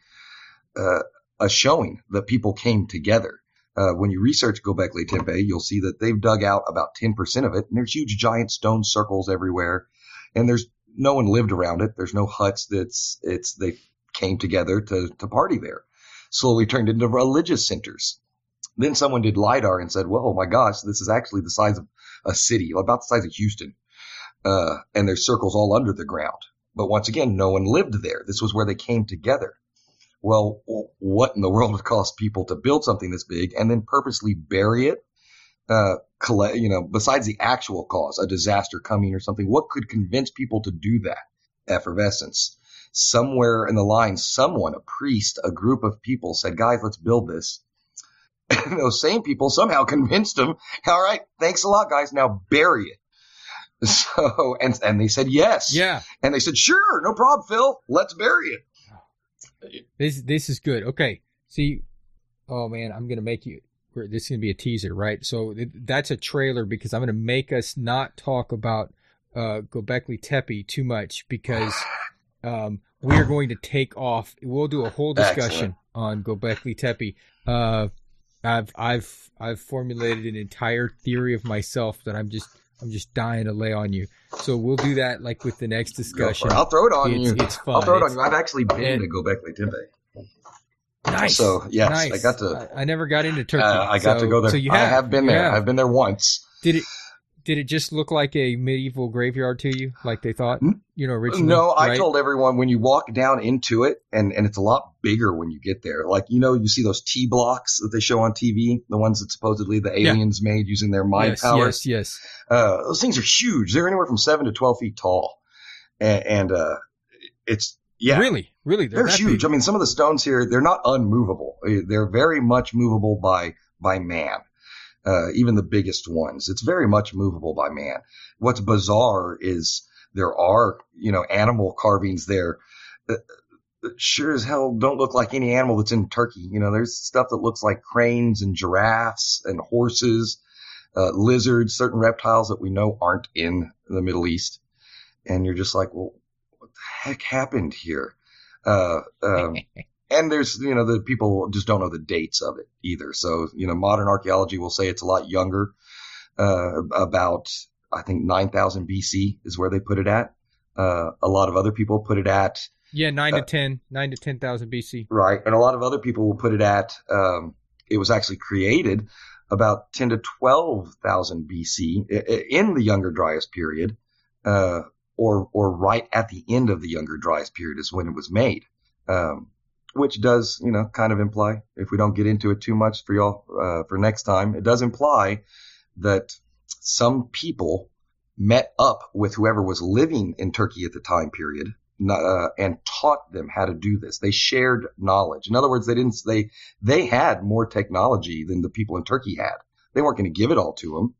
[0.77, 1.03] uh,
[1.41, 3.41] a showing that people came together.
[3.75, 7.55] Uh, when you research Gobekli Tepe, you'll see that they've dug out about 10% of
[7.55, 9.87] it, and there's huge giant stone circles everywhere,
[10.35, 11.93] and there's no one lived around it.
[11.97, 12.67] There's no huts.
[12.67, 13.79] That's it's they
[14.13, 15.85] came together to to party there.
[16.31, 18.21] Slowly turned into religious centers.
[18.77, 21.79] Then someone did lidar and said, "Well, oh my gosh, this is actually the size
[21.79, 21.87] of
[22.27, 23.75] a city, about the size of Houston,
[24.45, 26.43] uh, and there's circles all under the ground."
[26.75, 28.23] But once again, no one lived there.
[28.27, 29.55] This was where they came together.
[30.23, 30.63] Well,
[30.99, 34.35] what in the world would cause people to build something this big and then purposely
[34.35, 35.05] bury it?
[35.69, 39.89] Uh, collect, you know, besides the actual cause, a disaster coming or something, what could
[39.89, 41.19] convince people to do that?
[41.69, 42.59] Effervescence.
[42.93, 47.29] Somewhere in the line, someone, a priest, a group of people said, guys, let's build
[47.29, 47.61] this.
[48.67, 50.55] And those same people somehow convinced them,
[50.87, 52.13] all right, thanks a lot, guys.
[52.13, 52.99] Now bury it.
[53.87, 55.75] So, and, and they said yes.
[55.75, 57.81] Yeah, And they said, sure, no problem, Phil.
[57.89, 58.61] Let's bury it.
[59.98, 60.83] This this is good.
[60.85, 61.83] Okay, see,
[62.48, 63.61] oh man, I'm gonna make you.
[63.94, 65.25] This is gonna be a teaser, right?
[65.25, 68.92] So th- that's a trailer because I'm gonna make us not talk about
[69.35, 71.75] uh, Gobekli Tepe too much because
[72.44, 74.35] um, we are going to take off.
[74.42, 77.16] We'll do a whole discussion on Gobekli Tepe.
[77.46, 77.88] Uh,
[78.44, 82.48] I've I've I've formulated an entire theory of myself that I'm just
[82.83, 84.09] I'm just dying to lay on you.
[84.38, 86.51] So we'll do that like with the next discussion.
[86.51, 87.37] I'll throw it on It's, you.
[87.38, 87.77] it's fun.
[87.77, 88.21] I'll throw it on you.
[88.21, 90.27] I've actually been and- to Gobekli Tepe.
[91.05, 91.37] Nice.
[91.37, 92.12] So yes, nice.
[92.12, 92.71] I got to.
[92.75, 93.64] I, I never got into Turkey.
[93.64, 94.51] Uh, I got so, to go there.
[94.53, 95.42] So you have, I have, have been there.
[95.42, 95.55] have.
[95.55, 96.47] I've been there once.
[96.62, 96.85] Did it?
[97.44, 100.61] Did it just look like a medieval graveyard to you, like they thought?
[100.94, 101.46] You know, originally.
[101.46, 101.98] No, I right?
[101.98, 105.50] told everyone when you walk down into it, and and it's a lot bigger when
[105.50, 106.07] you get there.
[106.07, 109.20] Like you know, you see those T blocks that they show on TV, the ones
[109.20, 110.12] that supposedly the Yeah.
[110.12, 111.66] aliens made using their mind yes, power.
[111.66, 112.20] Yes, yes.
[112.50, 113.72] Uh, those things are huge.
[113.74, 115.40] They're anywhere from seven to twelve feet tall,
[116.00, 116.76] and, and uh,
[117.46, 119.42] it's yeah, Really, really, they're, they're huge.
[119.42, 119.44] big.
[119.44, 121.59] I mean, some of the stones here, they're not unmovable.
[121.64, 124.38] Uh, They're very much movable by by man.
[125.05, 127.97] Uh, even the biggest ones, it's very much movable by man.
[128.38, 132.59] What's bizarre is there are, you know, animal carvings there
[133.09, 133.21] that,
[133.83, 136.49] that sure as hell don't look like any animal that's in Turkey.
[136.51, 140.38] You know, there's stuff that looks like cranes and giraffes and horses,
[140.97, 144.61] uh, lizards, certain reptiles that we know aren't in the Middle East.
[145.27, 146.15] And you're just like, well,
[146.59, 148.15] what the heck happened here?
[148.65, 149.57] Uh, um,
[150.12, 153.12] and there's, you know, the people just don't know the dates of it either.
[153.12, 155.72] So, you know, modern archaeology will say it's a lot younger,
[156.38, 157.51] uh, about,
[157.92, 160.35] I think 9000 BC is where they put it at.
[160.77, 164.11] Uh, a lot of other people put it at, Yeah, nine Uh, to ten, nine
[164.11, 165.07] to ten thousand BC.
[165.11, 165.40] right.
[165.44, 167.55] And a lot of other people will put it at, um,
[167.88, 169.09] it was actually created
[169.51, 173.96] about 10 to 12,000 BC i- i- in the Younger Dryas period,
[174.44, 174.83] uh,
[175.16, 178.31] or, or right at the end of the Younger Dryas period is when it was
[178.31, 178.64] made.
[179.09, 179.48] Um,
[179.94, 183.05] which does, you know, kind of imply, if we don't get into it too much
[183.05, 185.42] for y'all, uh, for next time, it does imply
[185.98, 186.35] that
[186.81, 187.90] some people
[188.38, 191.68] met up with whoever was living in Turkey at the time period,
[192.09, 194.18] uh, and taught them how to do this.
[194.18, 195.46] They shared knowledge.
[195.46, 196.50] In other words, they didn't, they,
[196.81, 199.57] they had more technology than the people in Turkey had.
[199.94, 201.14] They weren't going to give it all to them,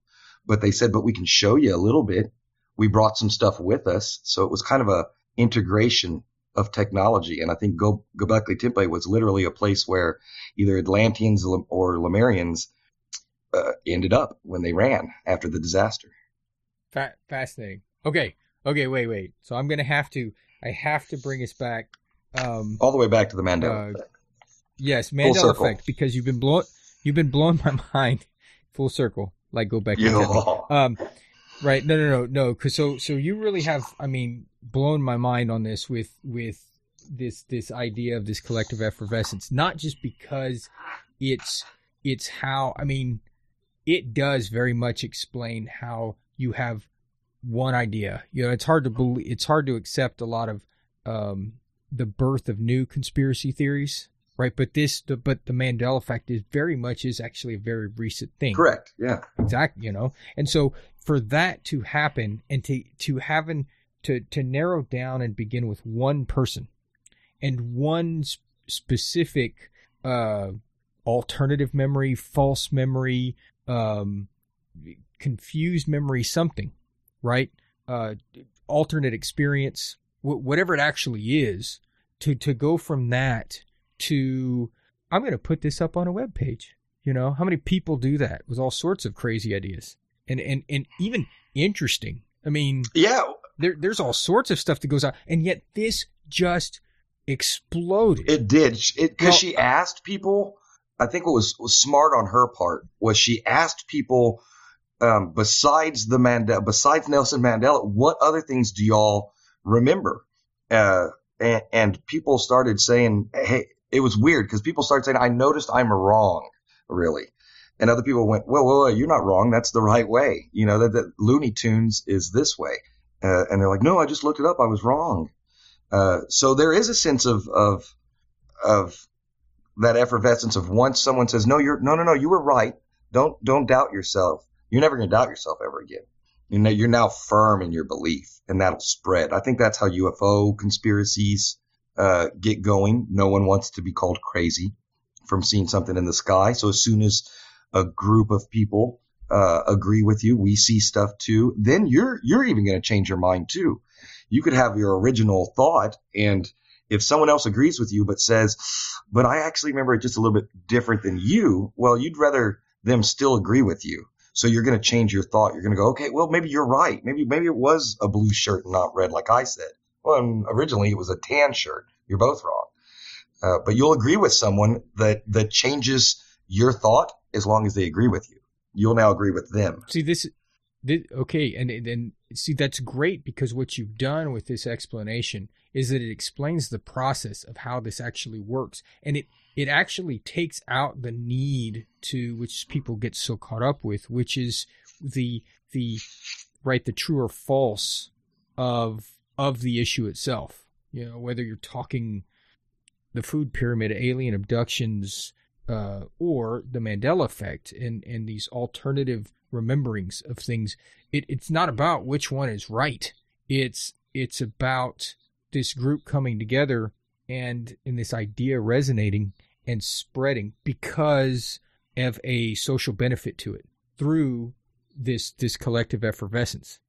[0.47, 2.33] but they said, but we can show you a little bit.
[2.77, 4.21] We brought some stuff with us.
[4.25, 5.05] So it was kind of a
[5.37, 6.25] integration
[6.55, 7.41] of technology.
[7.41, 10.19] And I think Go- Göbekli Tepe was literally a place where
[10.57, 12.69] either Atlanteans or Lemurians
[13.55, 16.09] uh, ended up when they ran after the disaster.
[16.91, 17.83] Fa- fascinating.
[18.05, 18.35] Okay,
[18.67, 19.33] okay, wait, wait.
[19.43, 21.89] So I'm gonna have to, I have to bring us back.
[22.35, 24.03] Um, All the way back to the Mandela Uh,
[24.79, 26.65] yes, Mandela effect, because you've been blowing,
[27.03, 28.27] you've been blowing my mind,
[28.73, 29.99] full circle, like go back.
[29.99, 30.71] Tepe.
[30.71, 30.97] Um,
[31.63, 31.85] right.
[31.85, 32.55] No, no, no, no.
[32.55, 36.65] Cause so, so you really have, I mean, blown my mind on this with, with
[37.11, 40.69] this this idea of this collective effervescence, not just because
[41.21, 41.65] it's
[42.05, 43.21] it's how I mean,
[43.87, 46.87] it does very much explain how you have
[47.43, 48.25] one idea.
[48.33, 50.65] You know, it's hard to believe, it's hard to accept a lot of
[51.05, 51.55] um,
[51.91, 54.55] the birth of new conspiracy theories, right?
[54.55, 58.31] But this, the, but the Mandela effect is very much is actually a very recent
[58.39, 58.55] thing.
[58.55, 58.93] Correct.
[58.99, 59.23] Yeah.
[59.39, 59.85] Exactly.
[59.85, 60.73] You know, and so
[61.03, 63.67] for that to happen and to to having
[64.03, 66.69] to to narrow down and begin with one person
[67.41, 69.71] and one sp- specific
[70.05, 70.51] uh
[71.05, 73.37] alternative memory, false memory,
[73.67, 74.29] um
[75.19, 76.73] confused memory, something,
[77.23, 77.51] right?
[77.89, 78.15] Uh
[78.69, 81.81] alternate experience, wh- whatever it actually is,
[82.21, 83.65] to to go from that
[83.99, 84.71] to
[85.11, 86.75] I'm going to put this up on a web page.
[87.05, 89.97] You know, how many people do that with all sorts of crazy ideas
[90.29, 92.23] and and and even interesting.
[92.45, 93.23] I mean, Yeah.
[93.59, 96.81] there there's all sorts of stuff that goes on, and yet this just
[97.27, 98.31] exploded.
[98.31, 98.79] It did.
[98.97, 100.57] It because Well- she asked people.
[100.99, 104.41] I think what was, was smart on her part was she asked people
[105.01, 109.33] um, besides the Mandela, besides Nelson Mandela, what other things do y'all
[109.65, 110.25] remember?
[110.71, 111.09] Uh,
[111.41, 115.71] and, and people started saying, "Hey, it was weird because people started saying, I noticed
[115.75, 116.49] I'm wrong,
[116.89, 117.25] really."
[117.83, 119.51] And other people went, well, well, you're not wrong.
[119.51, 120.49] That's the right way.
[120.53, 122.77] You know, that, that Looney Tunes is this way.
[123.21, 124.61] Uh, and they're like, no, I just looked it up.
[124.61, 125.31] I was wrong.
[125.91, 127.93] Uh, so there is a sense of, of,
[128.65, 128.97] of
[129.79, 132.75] that effervescence of once someone says, no, you're, no, no, no, you were right.
[133.11, 134.47] Don't, don't doubt yourself.
[134.71, 136.07] You're never going to doubt yourself ever again.
[136.51, 139.33] You know, you're now firm in your belief and that'll spread.
[139.33, 141.59] I think that's how UFO conspiracies,
[141.99, 143.09] uh, get going.
[143.11, 144.77] No one wants to be called crazy
[145.27, 146.53] from seeing something in the sky.
[146.53, 147.29] So as soon as
[147.73, 151.55] a group of people uh, agree with you, we see stuff too.
[151.59, 153.81] Then you're you're even going to change your mind too.
[154.29, 156.51] You could have your original thought, and
[156.91, 158.57] if someone else agrees with you but says,
[159.11, 162.61] "But I actually remember it just a little bit different than you," well, you'd rather
[162.85, 164.05] them still agree with you.
[164.35, 165.55] So you're going to change your thought.
[165.55, 167.03] You're going to go, "Okay, well, maybe you're right.
[167.03, 169.73] Maybe maybe it was a blue shirt and not red, like I said."
[170.05, 171.87] Well, originally it was a tan shirt.
[172.07, 172.67] You're both wrong.
[173.43, 176.23] Uh, but you'll agree with someone that that changes
[176.53, 178.37] your thought as long as they agree with you.
[178.75, 179.83] You'll now agree with them.
[179.89, 180.29] See this,
[180.85, 185.89] this okay, and and see that's great because what you've done with this explanation is
[185.89, 190.61] that it explains the process of how this actually works, and it it actually takes
[190.69, 194.67] out the need to which people get so caught up with, which is
[195.01, 195.99] the the
[196.63, 198.11] right the true or false
[198.59, 200.67] of of the issue itself.
[200.93, 202.25] You know whether you're talking
[203.15, 205.33] the food pyramid, alien abductions,
[205.69, 210.77] uh, or the Mandela effect and, and these alternative rememberings of things.
[211.13, 213.13] It, it's not about which one is right.
[213.49, 215.15] It's it's about
[215.53, 216.93] this group coming together
[217.29, 219.33] and in this idea resonating
[219.67, 221.61] and spreading because
[221.97, 224.55] of a social benefit to it through
[224.97, 226.81] this this collective effervescence.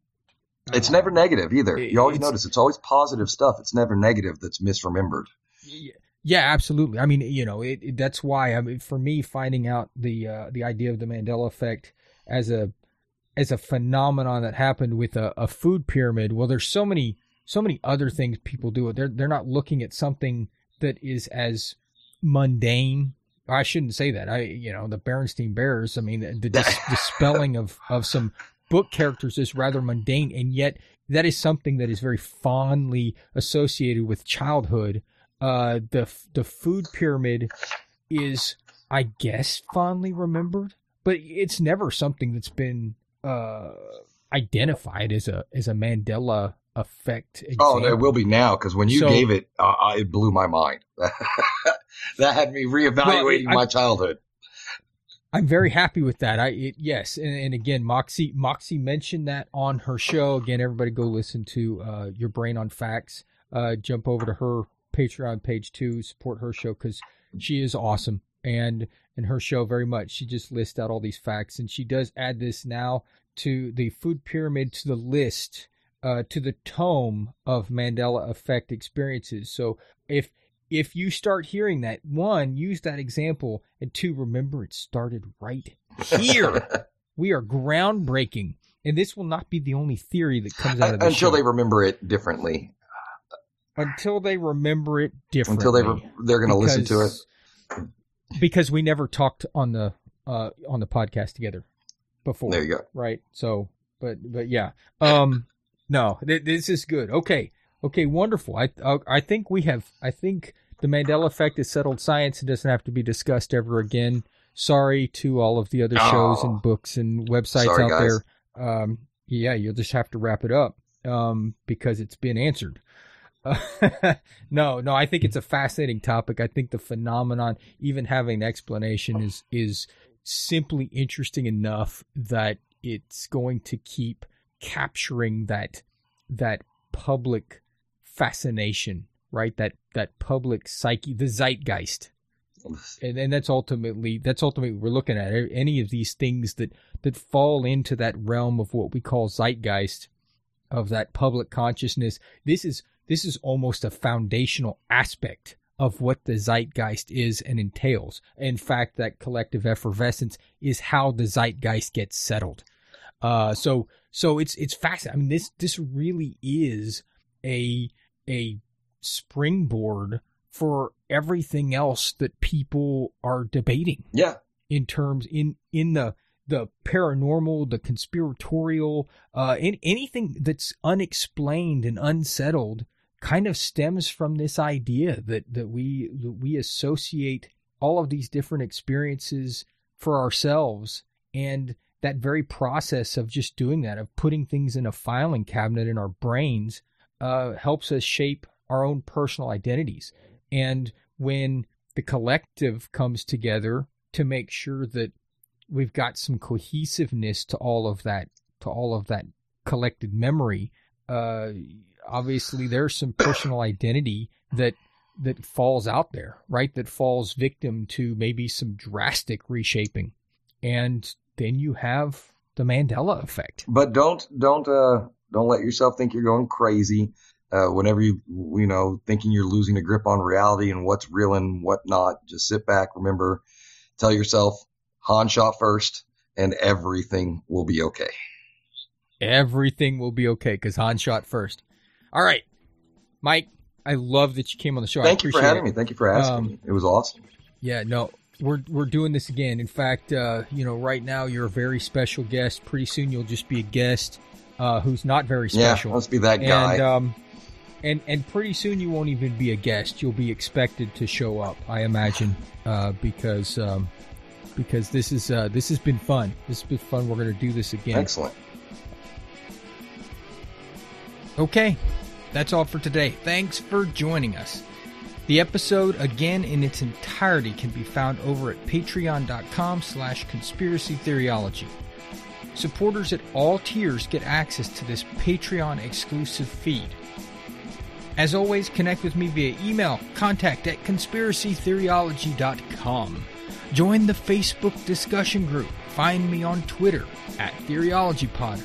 [0.74, 1.78] It's never negative either.
[1.78, 3.58] You always notice it's always positive stuff.
[3.60, 5.26] It's never negative that's misremembered.
[5.66, 7.00] Yeah, yeah, absolutely.
[7.00, 10.28] I mean, you know, it, it- that's why I mean, for me, finding out the
[10.28, 11.94] uh, the idea of the Mandela effect
[12.28, 12.72] as a
[13.36, 16.32] as a phenomenon that happened with a, a food pyramid.
[16.34, 18.92] Well, there's so many so many other things people do.
[18.94, 20.48] They're they're not looking at something
[20.80, 21.76] that is as
[22.22, 23.14] mundane.
[23.48, 24.30] I shouldn't say that.
[24.30, 25.98] I you know the Berenstein Bears.
[25.98, 28.32] I mean the, the, dis- the spelling of of some
[28.70, 30.78] book characters is rather mundane, and yet
[31.10, 35.04] that is something that is very fondly associated with childhood.
[35.44, 37.52] Uh, the the food pyramid
[38.10, 38.56] is,
[38.90, 43.72] I guess, fondly remembered, but it's never something that's been uh,
[44.32, 47.44] identified as a as a Mandela effect.
[47.44, 47.82] Oh, Example.
[47.82, 50.48] there will be now because when you So- gave it, uh, uh, it blew my
[50.48, 50.80] mind.
[50.98, 54.20] that had me reevaluating Well, I- my childhood.
[55.36, 56.40] I'm very happy with that.
[56.40, 60.36] I it, yes, and, and again, Moxie Moxie mentioned that on her show.
[60.36, 63.24] Again, everybody go listen to uh, Your Brain on Facts.
[63.52, 64.62] Uh, jump over to her
[64.94, 67.02] Patreon page to support her show because
[67.38, 70.12] she is awesome and and her show very much.
[70.12, 73.04] She just lists out all these facts and she does add this now
[73.38, 75.68] to the food pyramid to the list
[76.04, 79.50] uh, to the tome of Mandela effect experiences.
[79.50, 79.78] So
[80.08, 80.30] if
[80.70, 85.76] if you start hearing that, one, use that example, and two, remember it started right
[86.08, 86.88] here.
[87.16, 91.00] we are groundbreaking, and this will not be the only theory that comes out of
[91.00, 91.36] this Until show.
[91.36, 92.74] they remember it differently.
[93.78, 95.66] Until they remember it differently.
[95.68, 97.12] Until they re- they're going to listen to it.
[98.40, 99.94] Because- we never talked on the
[100.26, 101.64] uh on the podcast together
[102.24, 102.50] before.
[102.52, 102.86] There you go.
[102.94, 103.22] right?
[103.32, 103.70] So,
[104.00, 104.72] but but yeah,
[105.02, 105.46] um,
[105.90, 107.10] no, th- this is good.
[107.12, 107.52] Okay,
[107.84, 108.56] Okay, wonderful.
[108.56, 109.92] I uh, I think we have.
[110.02, 113.80] I think the Mandela effect is settled science and doesn't have to be discussed ever
[113.80, 114.24] again.
[114.54, 116.50] Sorry to all of the other shows Oh.
[116.52, 118.22] and books and websites Sorry, out guys.
[118.56, 118.82] there.
[118.84, 122.80] Um, yeah, you'll just have to wrap it up um, because it's been answered.
[124.52, 126.40] no, no, I think it's a fascinating topic.
[126.40, 129.88] I think the phenomenon, even having an explanation, is is
[130.24, 134.26] simply interesting enough that it's going to keep
[134.62, 135.84] capturing that
[136.30, 137.62] that public
[138.04, 139.56] fascination, right?
[139.58, 142.12] That that public psyche, the zeitgeist
[143.02, 146.72] and, and that's ultimately that's ultimately we're looking at any of these things that
[147.02, 150.08] that fall into that realm of what we call zeitgeist
[150.72, 156.38] of that public consciousness this is this is almost a foundational aspect of what the
[156.38, 158.22] zeitgeist is and entails.
[158.38, 162.64] In fact that collective effervescence is how the zeitgeist gets settled.
[163.22, 167.04] Uh so so it's it's fascinating i mean this this really is
[167.44, 167.90] a
[168.30, 168.60] a
[169.02, 174.04] springboard for everything else that people are debating.
[174.14, 174.36] Yeah.
[174.70, 181.98] in terms in in the the paranormal, the conspiratorial, uh, in, anything that's unexplained and
[181.98, 182.86] unsettled,
[183.24, 187.48] kind of stems from this idea that that we that we associate
[187.80, 189.66] all of these different experiences
[189.96, 191.04] for ourselves,
[191.34, 195.88] and that very process of just doing that, of putting things in a filing cabinet
[195.88, 196.82] in our brains,
[197.22, 200.12] uh, helps us shape our own personal identities.
[200.52, 201.66] And when
[201.96, 205.14] the collective comes together to make sure that
[205.70, 208.28] we've got some cohesiveness to all of that,
[208.60, 209.26] to all of that
[209.66, 210.74] collected memory,
[211.08, 211.52] uh,
[212.08, 214.74] obviously there's some personal identity that
[215.22, 216.74] that falls out there, right?
[216.74, 220.12] That falls victim to maybe some drastic reshaping,
[220.62, 223.66] and then you have the Mandela effect.
[223.68, 227.14] But don't don't uh don't let yourself think you're going crazy.
[227.52, 231.34] Uh, whenever you you know thinking you're losing a grip on reality and what's real
[231.36, 232.90] and what not, just sit back.
[232.96, 233.44] Remember,
[234.00, 234.56] tell yourself
[235.02, 238.10] Han shot first, and everything will be okay.
[239.22, 241.62] Everything will be okay because Han shot first.
[242.14, 242.44] All right,
[243.22, 243.48] Mike.
[243.86, 245.04] I love that you came on the show.
[245.04, 245.66] Thank you for having it.
[245.66, 245.72] me.
[245.72, 246.60] Thank you for asking Um, me.
[246.66, 247.22] It was awesome.
[247.60, 249.60] Yeah, no, we're we're doing this again.
[249.60, 252.64] In fact, uh, you know, right now you're a very special guest.
[252.64, 254.20] Pretty soon you'll just be a guest
[254.60, 255.92] uh, who's not very Yeah, special.
[255.94, 256.74] let's be that guy.
[256.76, 257.16] and um,
[257.84, 260.02] and and pretty soon you won't even be a guest.
[260.02, 262.36] You'll be expected to show up, I imagine,
[262.66, 263.90] uh, because um,
[264.56, 266.32] because this is uh, this has been fun.
[266.48, 267.10] This has been fun.
[267.10, 267.98] We're going to do this again.
[267.98, 268.34] Excellent.
[271.40, 271.76] Okay,
[272.34, 273.12] that's all for today.
[273.24, 274.64] Thanks for joining us.
[275.28, 281.68] The episode, again in its entirety, can be found over at patreon.com slash conspiracy theoryology.
[282.56, 286.90] Supporters at all tiers get access to this Patreon exclusive feed.
[288.18, 293.26] As always, connect with me via email, contact at conspiracytheoryology.com.
[293.72, 295.70] Join the Facebook discussion group.
[295.90, 297.06] Find me on Twitter
[297.40, 298.62] at TheoryologyPod.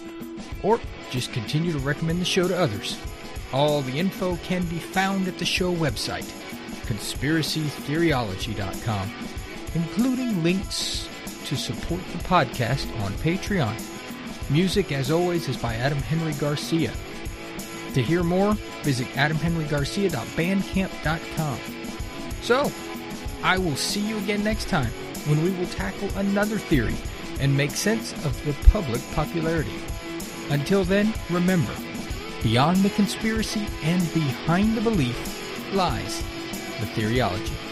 [0.62, 2.98] Or just continue to recommend the show to others.
[3.52, 6.30] All the info can be found at the show website,
[6.86, 9.10] conspiracytheoryology.com,
[9.74, 11.08] including links
[11.46, 13.74] to support the podcast on Patreon.
[14.50, 16.92] Music, as always, is by Adam Henry Garcia.
[17.94, 21.58] To hear more, visit adamhenrygarcia.bandcamp.com.
[22.42, 22.70] So,
[23.42, 24.92] I will see you again next time
[25.26, 26.96] when we will tackle another theory
[27.40, 29.72] and make sense of the public popularity.
[30.50, 31.72] Until then, remember,
[32.42, 36.22] beyond the conspiracy and behind the belief lies
[36.80, 37.67] the theoryology.